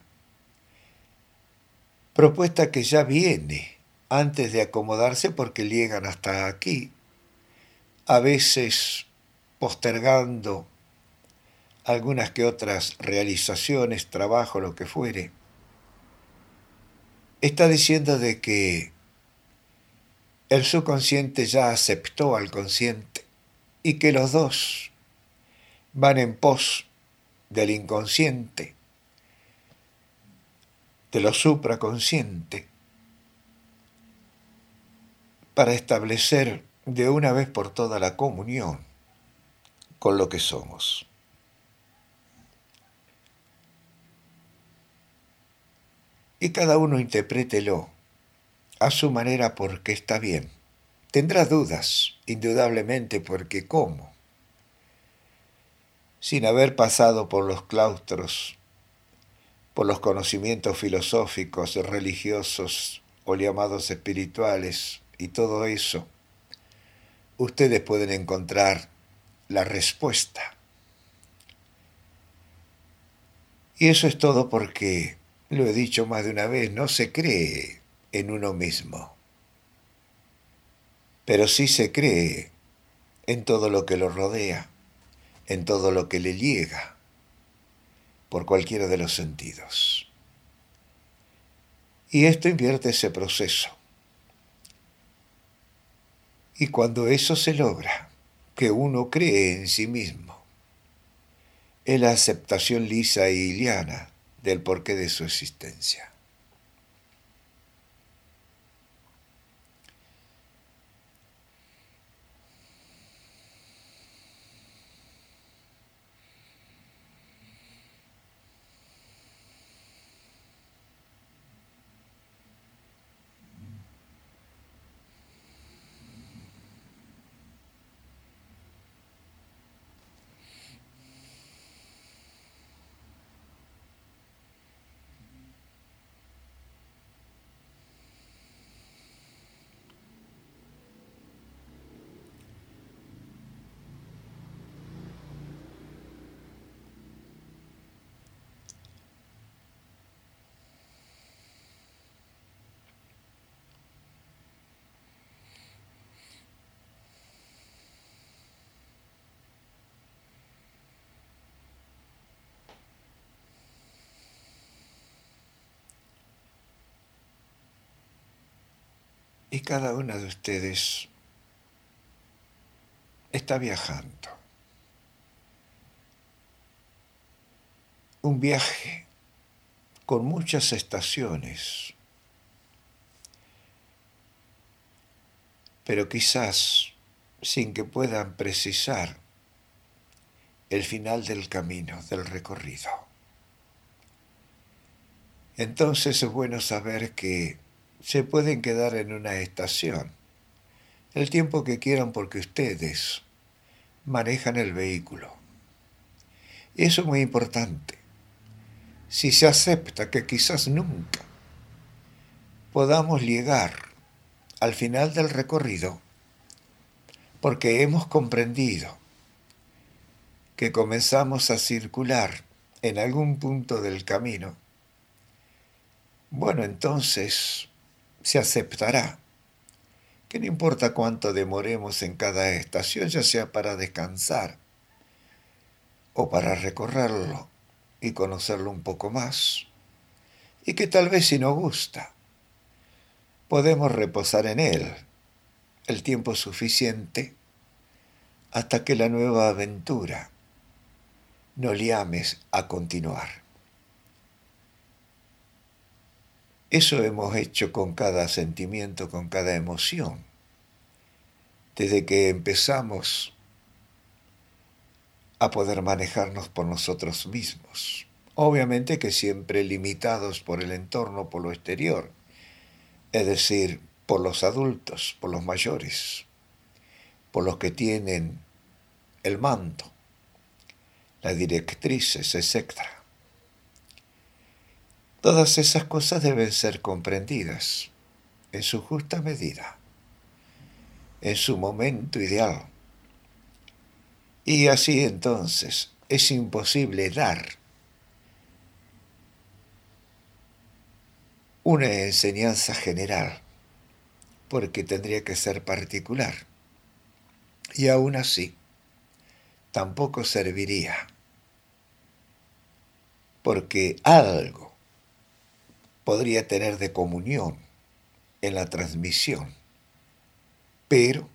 propuesta 2.16 2.70
que 2.70 2.82
ya 2.82 3.04
viene 3.04 3.76
antes 4.08 4.50
de 4.52 4.62
acomodarse 4.62 5.30
porque 5.30 5.68
llegan 5.68 6.06
hasta 6.06 6.46
aquí, 6.46 6.90
a 8.06 8.20
veces 8.20 9.06
postergando 9.58 10.66
algunas 11.86 12.32
que 12.32 12.44
otras 12.44 12.96
realizaciones, 12.98 14.08
trabajo, 14.08 14.58
lo 14.58 14.74
que 14.74 14.86
fuere, 14.86 15.30
está 17.40 17.68
diciendo 17.68 18.18
de 18.18 18.40
que 18.40 18.92
el 20.48 20.64
subconsciente 20.64 21.46
ya 21.46 21.70
aceptó 21.70 22.34
al 22.36 22.50
consciente 22.50 23.24
y 23.84 23.94
que 23.94 24.10
los 24.10 24.32
dos 24.32 24.90
van 25.92 26.18
en 26.18 26.34
pos 26.34 26.86
del 27.50 27.70
inconsciente 27.70 28.74
de 31.12 31.20
lo 31.20 31.32
supraconsciente 31.32 32.66
para 35.54 35.72
establecer 35.72 36.64
de 36.84 37.08
una 37.08 37.32
vez 37.32 37.48
por 37.48 37.70
todas 37.70 38.00
la 38.00 38.16
comunión 38.16 38.80
con 40.00 40.18
lo 40.18 40.28
que 40.28 40.40
somos. 40.40 41.06
Y 46.46 46.50
cada 46.50 46.78
uno 46.78 47.00
interprételo 47.00 47.88
a 48.78 48.92
su 48.92 49.10
manera 49.10 49.56
porque 49.56 49.90
está 49.90 50.20
bien. 50.20 50.48
Tendrá 51.10 51.44
dudas, 51.44 52.14
indudablemente, 52.24 53.20
porque 53.20 53.66
¿cómo? 53.66 54.12
Sin 56.20 56.46
haber 56.46 56.76
pasado 56.76 57.28
por 57.28 57.46
los 57.46 57.62
claustros 57.64 58.56
por 59.74 59.86
los 59.86 59.98
conocimientos 59.98 60.78
filosóficos, 60.78 61.74
religiosos 61.74 63.02
o 63.24 63.34
llamados 63.34 63.90
espirituales 63.90 65.00
y 65.18 65.28
todo 65.28 65.66
eso, 65.66 66.06
ustedes 67.38 67.80
pueden 67.80 68.12
encontrar 68.12 68.88
la 69.48 69.64
respuesta. 69.64 70.54
Y 73.78 73.88
eso 73.88 74.06
es 74.06 74.16
todo 74.16 74.48
porque, 74.48 75.15
lo 75.48 75.66
he 75.66 75.72
dicho 75.72 76.06
más 76.06 76.24
de 76.24 76.30
una 76.30 76.46
vez, 76.46 76.72
no 76.72 76.88
se 76.88 77.12
cree 77.12 77.80
en 78.12 78.30
uno 78.30 78.52
mismo, 78.52 79.14
pero 81.24 81.46
sí 81.46 81.68
se 81.68 81.92
cree 81.92 82.50
en 83.26 83.44
todo 83.44 83.70
lo 83.70 83.86
que 83.86 83.96
lo 83.96 84.08
rodea, 84.08 84.68
en 85.46 85.64
todo 85.64 85.90
lo 85.92 86.08
que 86.08 86.20
le 86.20 86.36
llega 86.36 86.96
por 88.28 88.46
cualquiera 88.46 88.88
de 88.88 88.96
los 88.96 89.14
sentidos. 89.14 90.10
Y 92.10 92.26
esto 92.26 92.48
invierte 92.48 92.90
ese 92.90 93.10
proceso. 93.10 93.70
Y 96.56 96.68
cuando 96.68 97.08
eso 97.08 97.36
se 97.36 97.54
logra, 97.54 98.08
que 98.54 98.70
uno 98.70 99.10
cree 99.10 99.60
en 99.60 99.68
sí 99.68 99.86
mismo, 99.86 100.42
es 101.84 102.00
la 102.00 102.10
aceptación 102.10 102.88
lisa 102.88 103.28
y 103.28 103.52
liana 103.52 104.10
del 104.46 104.62
porqué 104.62 104.94
de 104.94 105.08
su 105.08 105.24
existencia. 105.24 106.12
Y 169.56 169.60
cada 169.60 169.94
una 169.94 170.18
de 170.18 170.26
ustedes 170.26 171.08
está 173.32 173.56
viajando. 173.56 174.28
Un 178.20 178.38
viaje 178.38 179.06
con 180.04 180.26
muchas 180.26 180.74
estaciones, 180.74 181.94
pero 185.84 186.10
quizás 186.10 186.92
sin 187.40 187.72
que 187.72 187.84
puedan 187.84 188.36
precisar 188.36 189.16
el 190.68 190.84
final 190.84 191.24
del 191.24 191.48
camino, 191.48 192.02
del 192.10 192.26
recorrido. 192.26 192.90
Entonces 195.56 196.22
es 196.22 196.30
bueno 196.30 196.60
saber 196.60 197.12
que 197.12 197.64
se 198.00 198.22
pueden 198.22 198.62
quedar 198.62 198.94
en 198.94 199.12
una 199.12 199.36
estación, 199.36 200.12
el 201.14 201.30
tiempo 201.30 201.64
que 201.64 201.78
quieran 201.78 202.12
porque 202.12 202.38
ustedes 202.38 203.22
manejan 204.04 204.56
el 204.56 204.72
vehículo. 204.72 205.34
Eso 206.76 207.00
es 207.00 207.06
muy 207.06 207.20
importante. 207.20 207.98
Si 209.08 209.32
se 209.32 209.46
acepta 209.46 210.10
que 210.10 210.26
quizás 210.26 210.68
nunca 210.68 211.20
podamos 212.72 213.22
llegar 213.22 213.72
al 214.60 214.74
final 214.74 215.14
del 215.14 215.30
recorrido, 215.30 216.00
porque 217.40 217.82
hemos 217.82 218.06
comprendido 218.06 218.98
que 220.56 220.72
comenzamos 220.72 221.50
a 221.50 221.58
circular 221.58 222.44
en 222.82 222.98
algún 222.98 223.38
punto 223.38 223.80
del 223.80 224.04
camino, 224.04 224.56
bueno, 226.30 226.64
entonces 226.64 227.68
se 228.26 228.40
aceptará 228.40 229.20
que 230.28 230.40
no 230.40 230.46
importa 230.46 230.94
cuánto 230.94 231.32
demoremos 231.32 232.02
en 232.02 232.16
cada 232.16 232.50
estación, 232.54 233.08
ya 233.08 233.22
sea 233.22 233.52
para 233.52 233.76
descansar 233.76 234.58
o 236.12 236.28
para 236.28 236.56
recorrerlo 236.56 237.48
y 238.00 238.14
conocerlo 238.14 238.72
un 238.72 238.82
poco 238.82 239.10
más, 239.10 239.68
y 240.64 240.74
que 240.74 240.88
tal 240.88 241.08
vez 241.08 241.28
si 241.28 241.38
nos 241.38 241.54
gusta, 241.54 242.14
podemos 243.46 243.92
reposar 243.92 244.46
en 244.46 244.58
él 244.58 244.92
el 245.86 246.02
tiempo 246.02 246.34
suficiente 246.34 247.32
hasta 248.50 248.82
que 248.82 248.96
la 248.96 249.08
nueva 249.08 249.50
aventura 249.50 250.30
nos 251.54 251.78
llames 251.78 252.40
a 252.50 252.66
continuar. 252.66 253.45
Eso 256.76 257.02
hemos 257.02 257.34
hecho 257.36 257.72
con 257.72 257.94
cada 257.94 258.28
sentimiento, 258.28 259.08
con 259.08 259.30
cada 259.30 259.54
emoción, 259.54 260.22
desde 261.74 262.04
que 262.04 262.28
empezamos 262.28 263.32
a 265.38 265.50
poder 265.50 265.80
manejarnos 265.80 266.50
por 266.50 266.66
nosotros 266.66 267.28
mismos. 267.28 268.06
Obviamente 268.34 268.98
que 268.98 269.10
siempre 269.10 269.64
limitados 269.64 270.40
por 270.40 270.62
el 270.62 270.70
entorno, 270.70 271.30
por 271.30 271.40
lo 271.40 271.50
exterior, 271.50 272.10
es 273.12 273.24
decir, 273.24 273.80
por 274.04 274.20
los 274.20 274.44
adultos, 274.44 275.16
por 275.18 275.30
los 275.30 275.42
mayores, 275.42 276.26
por 277.32 277.42
los 277.44 277.56
que 277.56 277.70
tienen 277.70 278.38
el 279.22 279.38
mando, 279.38 279.90
las 281.22 281.38
directrices, 281.38 282.34
etc. 282.34 282.95
Todas 285.26 285.58
esas 285.58 285.82
cosas 285.82 286.22
deben 286.22 286.52
ser 286.52 286.80
comprendidas 286.80 287.90
en 288.52 288.62
su 288.62 288.80
justa 288.80 289.22
medida, 289.22 289.76
en 291.20 291.34
su 291.34 291.58
momento 291.58 292.20
ideal. 292.20 292.68
Y 294.44 294.68
así 294.68 295.00
entonces 295.00 295.90
es 296.08 296.30
imposible 296.30 297.10
dar 297.10 297.44
una 301.64 301.92
enseñanza 301.92 302.72
general, 302.72 303.40
porque 304.48 304.84
tendría 304.84 305.24
que 305.24 305.34
ser 305.34 305.64
particular. 305.64 306.46
Y 307.74 307.88
aún 307.88 308.14
así, 308.14 308.54
tampoco 309.72 310.22
serviría, 310.22 311.08
porque 313.42 313.96
algo 314.04 314.75
podría 316.06 316.46
tener 316.46 316.78
de 316.78 316.92
comunión 316.92 317.56
en 318.40 318.54
la 318.54 318.66
transmisión, 318.66 319.52
pero 320.86 321.28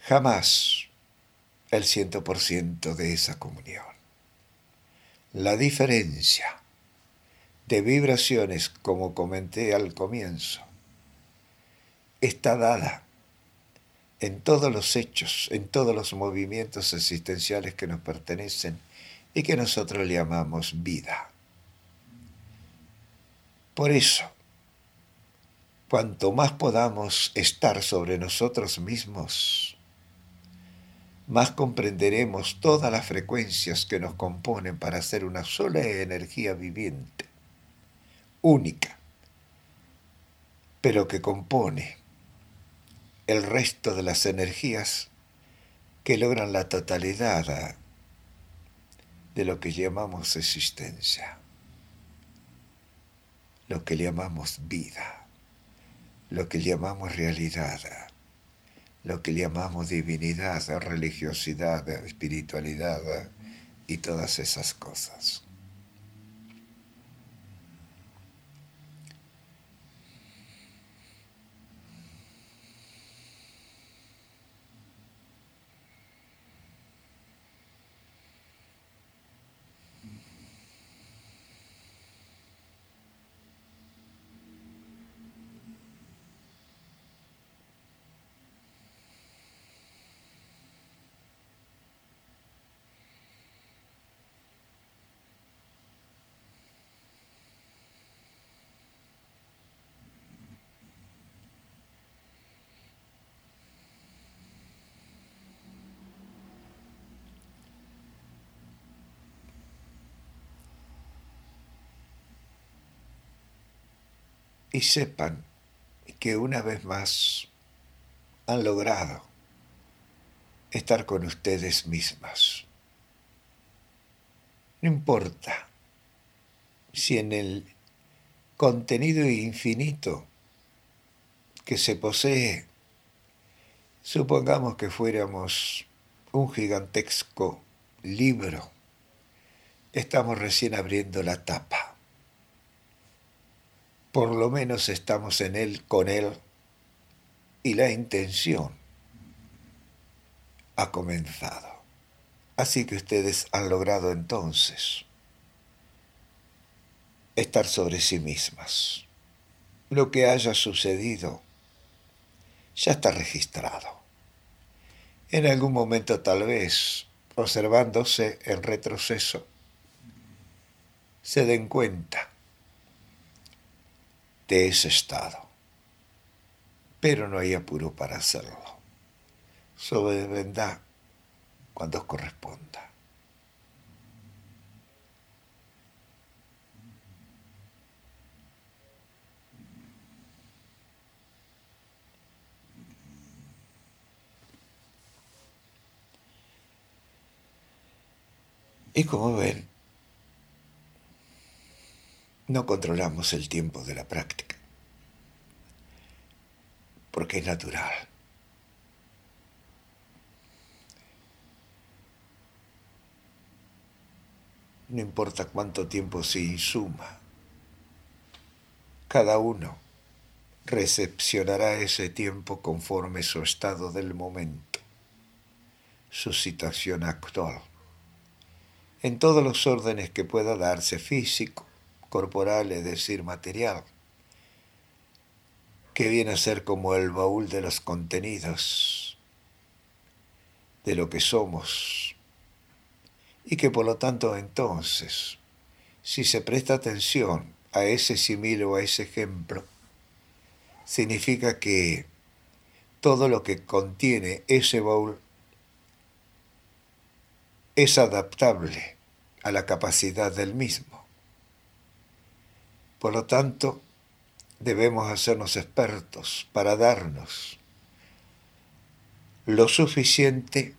jamás 0.00 0.88
el 1.70 1.84
ciento 1.84 2.24
por 2.24 2.40
ciento 2.40 2.96
de 2.96 3.12
esa 3.12 3.38
comunión. 3.38 3.84
La 5.32 5.56
diferencia 5.56 6.60
de 7.68 7.82
vibraciones, 7.82 8.68
como 8.68 9.14
comenté 9.14 9.72
al 9.72 9.94
comienzo, 9.94 10.60
está 12.20 12.56
dada 12.56 13.04
en 14.18 14.40
todos 14.40 14.72
los 14.72 14.96
hechos, 14.96 15.48
en 15.52 15.68
todos 15.68 15.94
los 15.94 16.14
movimientos 16.14 16.94
existenciales 16.94 17.74
que 17.74 17.86
nos 17.86 18.00
pertenecen 18.00 18.80
y 19.34 19.44
que 19.44 19.56
nosotros 19.56 20.08
llamamos 20.08 20.82
vida. 20.82 21.30
Por 23.80 23.92
eso, 23.92 24.30
cuanto 25.88 26.32
más 26.32 26.52
podamos 26.52 27.32
estar 27.34 27.82
sobre 27.82 28.18
nosotros 28.18 28.78
mismos, 28.78 29.78
más 31.26 31.52
comprenderemos 31.52 32.60
todas 32.60 32.92
las 32.92 33.06
frecuencias 33.06 33.86
que 33.86 33.98
nos 33.98 34.12
componen 34.16 34.78
para 34.78 35.00
ser 35.00 35.24
una 35.24 35.44
sola 35.44 35.80
energía 35.80 36.52
viviente 36.52 37.24
única, 38.42 38.98
pero 40.82 41.08
que 41.08 41.22
compone 41.22 41.96
el 43.28 43.42
resto 43.42 43.94
de 43.94 44.02
las 44.02 44.26
energías 44.26 45.08
que 46.04 46.18
logran 46.18 46.52
la 46.52 46.68
totalidad 46.68 47.76
de 49.34 49.44
lo 49.46 49.58
que 49.58 49.72
llamamos 49.72 50.36
existencia, 50.36 51.39
lo 53.70 53.84
que 53.84 53.96
llamamos 53.96 54.58
vida, 54.66 55.28
lo 56.28 56.48
que 56.48 56.60
llamamos 56.60 57.14
realidad, 57.14 57.78
lo 59.04 59.22
que 59.22 59.32
llamamos 59.32 59.90
divinidad, 59.90 60.60
religiosidad, 60.80 61.88
espiritualidad 61.88 63.00
y 63.86 63.98
todas 63.98 64.40
esas 64.40 64.74
cosas. 64.74 65.44
Y 114.72 114.82
sepan 114.82 115.44
que 116.18 116.36
una 116.36 116.62
vez 116.62 116.84
más 116.84 117.48
han 118.46 118.64
logrado 118.64 119.22
estar 120.70 121.06
con 121.06 121.24
ustedes 121.24 121.86
mismas. 121.86 122.64
No 124.82 124.88
importa 124.88 125.68
si 126.92 127.18
en 127.18 127.32
el 127.32 127.74
contenido 128.56 129.28
infinito 129.28 130.26
que 131.64 131.78
se 131.78 131.96
posee, 131.96 132.66
supongamos 134.02 134.76
que 134.76 134.90
fuéramos 134.90 135.86
un 136.32 136.52
gigantesco 136.52 137.60
libro, 138.02 138.70
estamos 139.92 140.38
recién 140.38 140.74
abriendo 140.74 141.22
la 141.22 141.44
tapa 141.44 141.89
por 144.12 144.34
lo 144.34 144.50
menos 144.50 144.88
estamos 144.88 145.40
en 145.40 145.56
Él 145.56 145.84
con 145.86 146.08
Él 146.08 146.32
y 147.62 147.74
la 147.74 147.90
intención 147.90 148.74
ha 150.76 150.90
comenzado. 150.90 151.68
Así 152.56 152.84
que 152.84 152.96
ustedes 152.96 153.46
han 153.52 153.68
logrado 153.68 154.10
entonces 154.10 155.04
estar 157.36 157.66
sobre 157.66 158.00
sí 158.00 158.18
mismas. 158.18 159.04
Lo 159.88 160.10
que 160.10 160.26
haya 160.26 160.54
sucedido 160.54 161.42
ya 162.74 162.92
está 162.92 163.12
registrado. 163.12 164.00
En 165.30 165.46
algún 165.46 165.72
momento 165.72 166.20
tal 166.20 166.44
vez, 166.44 167.06
observándose 167.36 168.38
en 168.44 168.62
retroceso, 168.62 169.46
se 171.22 171.44
den 171.44 171.68
cuenta 171.68 172.30
de 174.50 174.66
ese 174.66 174.88
estado. 174.88 175.48
pero 177.00 177.28
no 177.28 177.38
hay 177.38 177.54
apuro 177.54 177.92
para 177.92 178.16
hacerlo. 178.16 178.58
Sobrevendrá 179.76 180.80
cuando 181.72 182.06
corresponda. 182.06 182.90
Y 198.92 199.04
como 199.04 199.36
ven, 199.36 199.69
no 202.50 202.66
controlamos 202.66 203.32
el 203.32 203.48
tiempo 203.48 203.84
de 203.84 203.94
la 203.94 204.08
práctica, 204.08 204.56
porque 207.12 207.38
es 207.38 207.46
natural. 207.46 207.92
No 214.88 215.00
importa 215.00 215.44
cuánto 215.44 215.86
tiempo 215.86 216.24
se 216.24 216.40
insuma, 216.40 217.20
cada 219.06 219.38
uno 219.38 219.78
recepcionará 220.66 221.74
ese 221.74 222.08
tiempo 222.08 222.60
conforme 222.60 223.22
su 223.22 223.42
estado 223.42 223.92
del 223.92 224.12
momento, 224.12 224.80
su 226.10 226.32
situación 226.32 227.04
actual 227.04 227.62
en 229.02 229.18
todos 229.18 229.42
los 229.42 229.66
órdenes 229.66 230.10
que 230.10 230.24
pueda 230.24 230.56
darse, 230.56 230.98
físico, 230.98 231.64
corporal, 232.10 232.72
es 232.72 232.84
decir, 232.84 233.22
material, 233.22 233.82
que 235.94 236.10
viene 236.10 236.32
a 236.32 236.36
ser 236.36 236.64
como 236.64 236.94
el 236.94 237.10
baúl 237.10 237.48
de 237.48 237.62
los 237.62 237.80
contenidos 237.80 239.16
de 240.84 240.94
lo 240.94 241.08
que 241.08 241.20
somos, 241.20 242.16
y 243.44 243.56
que 243.56 243.70
por 243.70 243.86
lo 243.86 243.96
tanto 243.96 244.36
entonces, 244.36 245.38
si 246.02 246.24
se 246.24 246.42
presta 246.42 246.74
atención 246.74 247.54
a 247.72 247.84
ese 247.84 248.16
simil 248.16 248.64
o 248.64 248.76
a 248.76 248.82
ese 248.82 249.04
ejemplo, 249.04 249.64
significa 250.84 251.58
que 251.58 252.06
todo 253.00 253.28
lo 253.28 253.42
que 253.42 253.64
contiene 253.64 254.42
ese 254.48 254.80
baúl 254.80 255.18
es 257.76 257.96
adaptable 257.98 258.96
a 259.42 259.52
la 259.52 259.66
capacidad 259.66 260.34
del 260.34 260.54
mismo. 260.54 260.99
Por 263.00 263.14
lo 263.14 263.24
tanto, 263.24 263.80
debemos 264.58 265.10
hacernos 265.10 265.56
expertos 265.56 266.46
para 266.52 266.76
darnos 266.76 267.58
lo 269.46 269.68
suficiente 269.68 270.74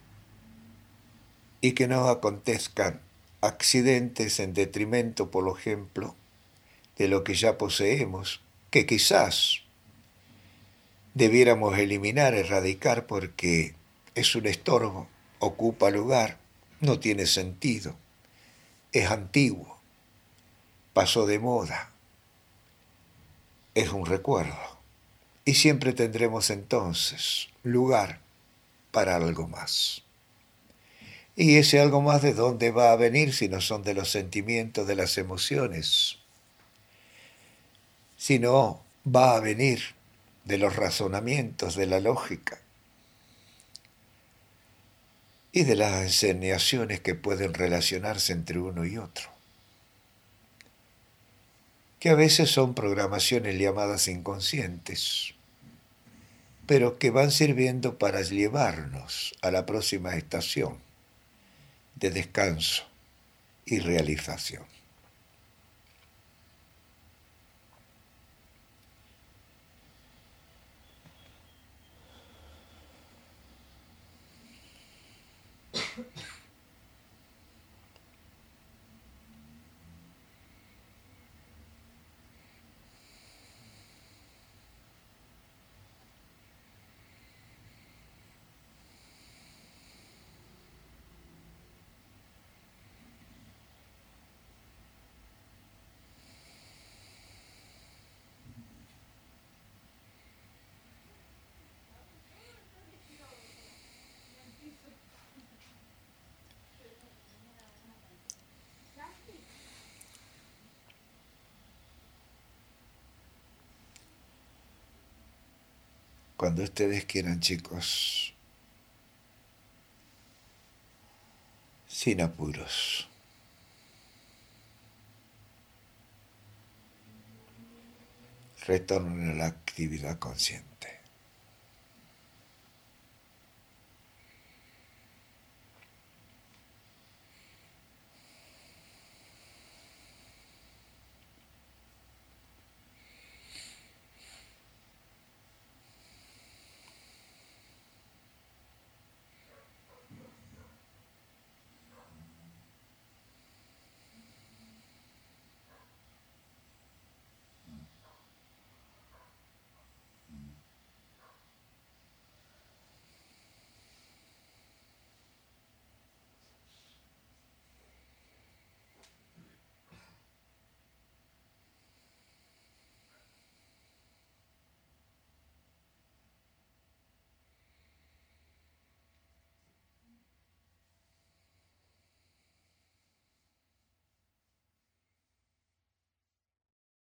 y 1.62 1.72
que 1.72 1.88
no 1.88 2.08
acontezcan 2.10 3.02
accidentes 3.42 4.40
en 4.40 4.54
detrimento, 4.54 5.32
por 5.32 5.58
ejemplo, 5.58 6.16
de 6.96 7.08
lo 7.08 7.24
que 7.24 7.34
ya 7.34 7.58
poseemos, 7.58 8.42
que 8.70 8.86
quizás 8.86 9.64
debiéramos 11.16 11.76
eliminar, 11.80 12.36
erradicar, 12.36 13.08
porque 13.08 13.74
es 14.14 14.36
un 14.36 14.46
estorbo, 14.46 15.08
ocupa 15.40 15.90
lugar 15.90 16.38
no 16.82 17.00
tiene 17.00 17.26
sentido, 17.26 17.96
es 18.92 19.10
antiguo, 19.10 19.80
pasó 20.94 21.26
de 21.26 21.40
moda, 21.40 21.91
es 23.76 23.92
un 23.92 24.06
recuerdo. 24.06 24.80
Y 25.46 25.56
siempre 25.56 25.94
tendremos 25.94 26.50
entonces 26.50 27.50
lugar 27.64 28.20
para 28.92 29.16
algo 29.16 29.48
más. 29.48 30.04
Y 31.36 31.56
ese 31.56 31.80
algo 31.80 32.02
más 32.02 32.22
de 32.22 32.34
dónde 32.34 32.72
va 32.72 32.92
a 32.92 32.98
venir 32.98 33.34
si 33.34 33.50
no 33.50 33.62
son 33.62 33.84
de 33.84 33.94
los 33.94 34.10
sentimientos, 34.10 34.86
de 34.86 34.96
las 34.96 35.18
emociones, 35.18 36.18
sino 38.18 38.84
va 39.08 39.36
a 39.36 39.40
venir 39.40 39.82
de 40.46 40.58
los 40.58 40.76
razonamientos, 40.76 41.76
de 41.76 41.88
la 41.88 42.00
lógica, 42.00 42.60
y 45.52 45.64
de 45.64 45.76
las 45.76 46.04
enseñaciones 46.04 47.02
que 47.02 47.16
pueden 47.16 47.54
relacionarse 47.54 48.34
entre 48.34 48.60
uno 48.60 48.86
y 48.86 48.98
otro, 48.98 49.31
que 52.02 52.10
a 52.10 52.16
veces 52.16 52.50
son 52.50 52.74
programaciones 52.74 53.60
llamadas 53.60 54.08
inconscientes, 54.08 55.36
pero 56.66 56.98
que 56.98 57.12
van 57.12 57.30
sirviendo 57.30 58.00
para 58.00 58.24
llevarnos 58.24 59.36
a 59.44 59.52
la 59.52 59.68
próxima 59.68 60.16
estación 60.16 60.80
de 61.94 62.10
descanso 62.10 62.86
y 63.66 63.78
realización. 63.78 64.64
Cuando 116.42 116.64
ustedes 116.64 117.06
quieran, 117.06 117.40
chicos, 117.40 118.34
sin 121.88 122.20
apuros. 122.20 123.08
Retornen 128.66 129.30
a 129.30 129.34
la 129.36 129.46
actividad 129.46 130.18
consciente. 130.18 130.71